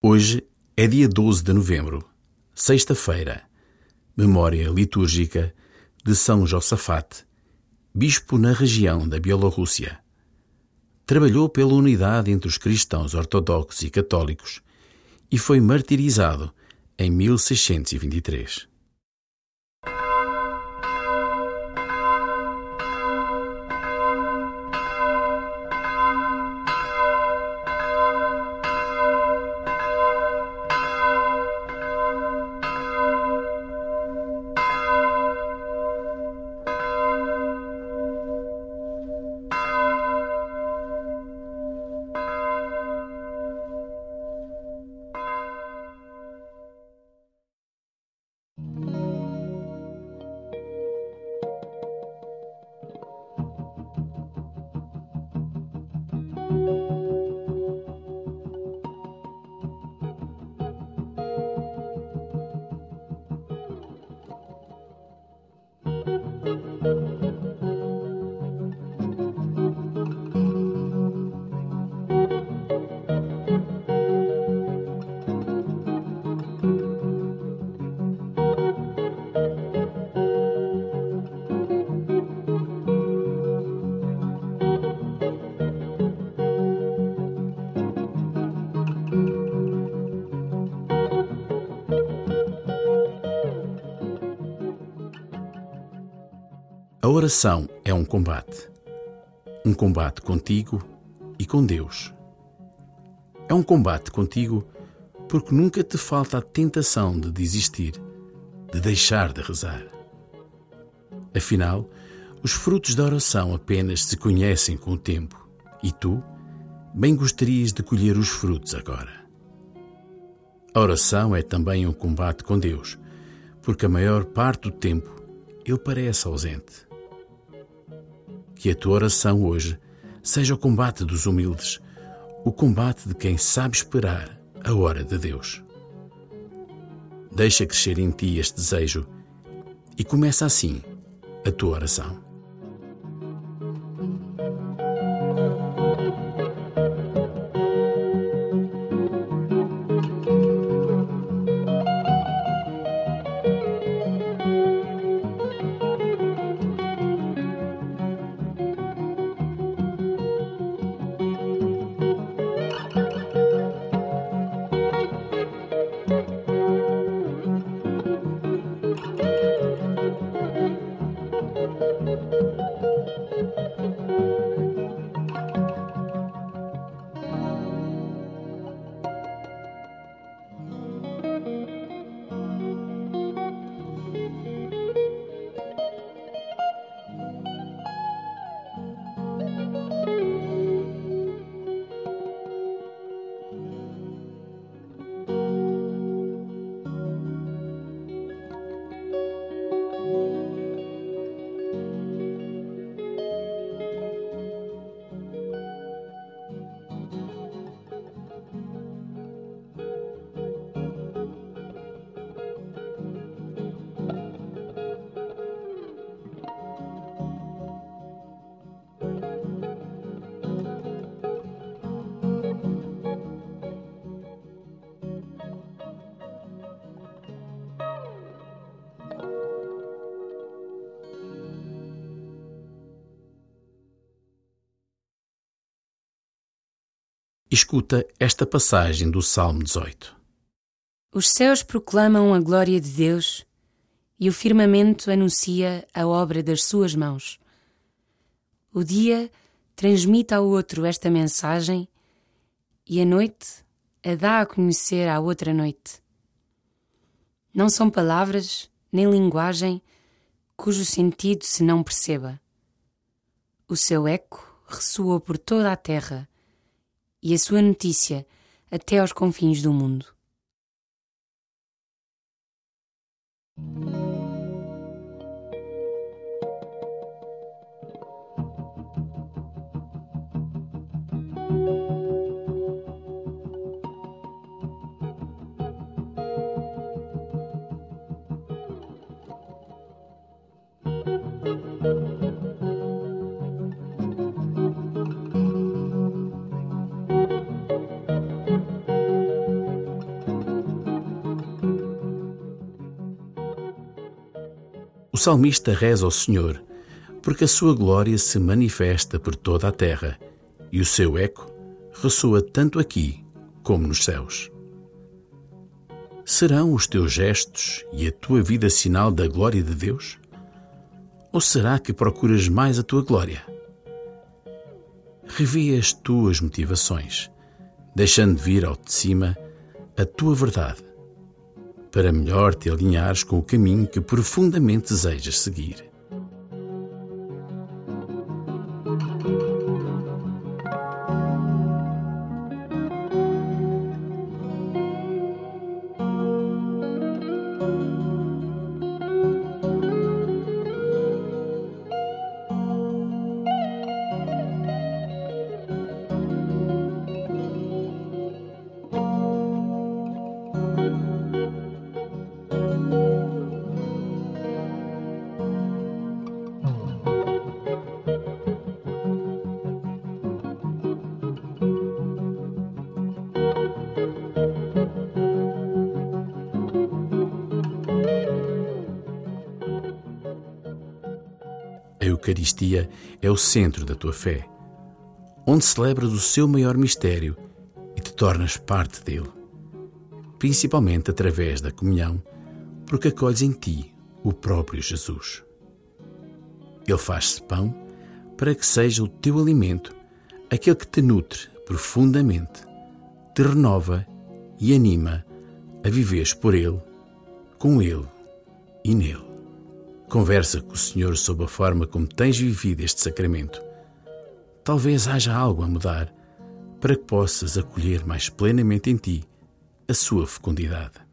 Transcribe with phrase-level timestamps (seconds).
[0.00, 0.46] Hoje
[0.76, 2.08] é dia 12 de novembro,
[2.54, 3.42] sexta-feira,
[4.16, 5.52] memória litúrgica
[6.04, 7.26] de São Josafate,
[7.92, 9.98] bispo na região da Bielorrússia.
[11.04, 14.62] Trabalhou pela unidade entre os cristãos ortodoxos e católicos
[15.32, 16.54] e foi martirizado
[16.96, 18.67] em 1623.
[97.08, 98.68] A oração é um combate.
[99.64, 100.78] Um combate contigo
[101.38, 102.12] e com Deus.
[103.48, 104.68] É um combate contigo
[105.26, 107.94] porque nunca te falta a tentação de desistir,
[108.70, 109.86] de deixar de rezar.
[111.34, 111.88] Afinal,
[112.42, 115.48] os frutos da oração apenas se conhecem com o tempo
[115.82, 116.22] e tu
[116.92, 119.24] bem gostarias de colher os frutos agora.
[120.74, 122.98] A oração é também um combate com Deus,
[123.62, 125.10] porque a maior parte do tempo
[125.64, 126.87] ele parece ausente
[128.58, 129.78] que a tua oração hoje
[130.22, 131.80] seja o combate dos humildes,
[132.44, 135.62] o combate de quem sabe esperar a hora de Deus.
[137.34, 139.06] Deixa crescer em ti este desejo
[139.96, 140.82] e começa assim
[141.46, 142.27] a tua oração.
[237.60, 240.16] Escuta esta passagem do Salmo 18.
[241.12, 243.44] Os céus proclamam a glória de Deus
[244.16, 247.40] e o firmamento anuncia a obra das suas mãos.
[248.72, 249.28] O dia
[249.74, 251.88] transmite ao outro esta mensagem
[252.88, 253.64] e a noite
[254.04, 256.00] a dá a conhecer à outra noite.
[257.52, 259.82] Não são palavras nem linguagem
[260.56, 262.40] cujo sentido se não perceba.
[263.66, 266.28] O seu eco ressoa por toda a terra
[267.22, 268.26] e a sua notícia
[268.70, 270.17] até aos confins do mundo.
[305.18, 306.62] Salmista reza ao Senhor,
[307.20, 310.18] porque a sua glória se manifesta por toda a terra
[310.72, 311.52] e o seu eco
[312.00, 313.24] ressoa tanto aqui
[313.62, 314.50] como nos céus.
[316.24, 320.18] Serão os teus gestos e a tua vida sinal da glória de Deus?
[321.32, 323.42] Ou será que procuras mais a tua glória?
[325.26, 327.30] Revê as tuas motivações,
[327.94, 329.36] deixando vir ao de cima
[329.96, 330.82] a tua verdade,
[331.90, 335.84] para melhor te alinhares com o caminho que profundamente desejas seguir.
[382.08, 382.88] Eucaristia
[383.20, 384.46] é o centro da tua fé,
[385.46, 387.36] onde celebras o seu maior mistério
[387.96, 389.30] e te tornas parte dele,
[390.38, 392.22] principalmente através da comunhão,
[392.86, 395.42] porque acolhes em ti o próprio Jesus.
[396.86, 397.74] Ele faz-se pão
[398.36, 399.94] para que seja o teu alimento,
[400.50, 402.62] aquele que te nutre profundamente,
[403.34, 404.06] te renova
[404.58, 405.24] e anima
[405.84, 406.80] a viveres por Ele,
[407.58, 408.06] com Ele
[408.84, 409.27] e nele.
[410.08, 413.60] Conversa com o Senhor sobre a forma como tens vivido este sacramento.
[414.64, 416.14] Talvez haja algo a mudar
[416.80, 419.24] para que possas acolher mais plenamente em ti
[419.86, 421.07] a sua fecundidade.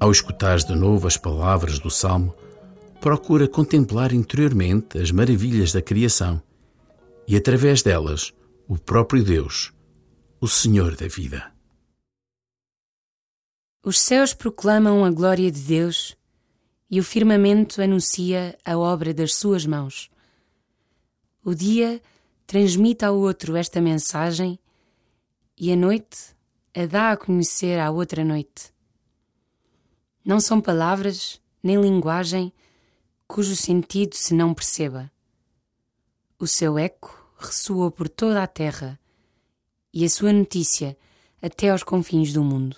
[0.00, 2.34] Ao escutares de novo as palavras do Salmo,
[3.02, 6.42] procura contemplar interiormente as maravilhas da criação
[7.28, 8.32] e, através delas,
[8.66, 9.74] o próprio Deus,
[10.40, 11.52] o Senhor da vida.
[13.84, 16.16] Os céus proclamam a glória de Deus
[16.90, 20.10] e o firmamento anuncia a obra das suas mãos.
[21.44, 22.00] O dia
[22.46, 24.58] transmite ao outro esta mensagem
[25.58, 26.34] e a noite
[26.74, 28.79] a dá a conhecer à outra noite.
[30.24, 32.52] Não são palavras nem linguagem
[33.26, 35.10] cujo sentido se não perceba.
[36.38, 38.98] O seu eco ressoa por toda a terra
[39.92, 40.96] e a sua notícia
[41.40, 42.76] até aos confins do mundo.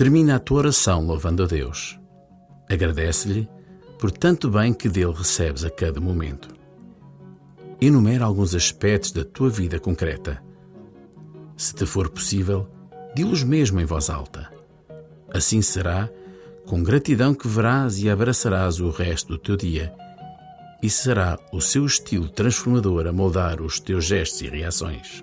[0.00, 2.00] Termina a tua oração louvando a Deus.
[2.70, 3.46] Agradece-lhe
[3.98, 6.48] por tanto bem que dele recebes a cada momento.
[7.78, 10.42] Enumera alguns aspectos da tua vida concreta.
[11.54, 12.66] Se te for possível,
[13.14, 14.50] di-los mesmo em voz alta.
[15.34, 16.08] Assim será,
[16.64, 19.92] com gratidão que verás e abraçarás o resto do teu dia,
[20.82, 25.22] e será o seu estilo transformador a moldar os teus gestos e reações.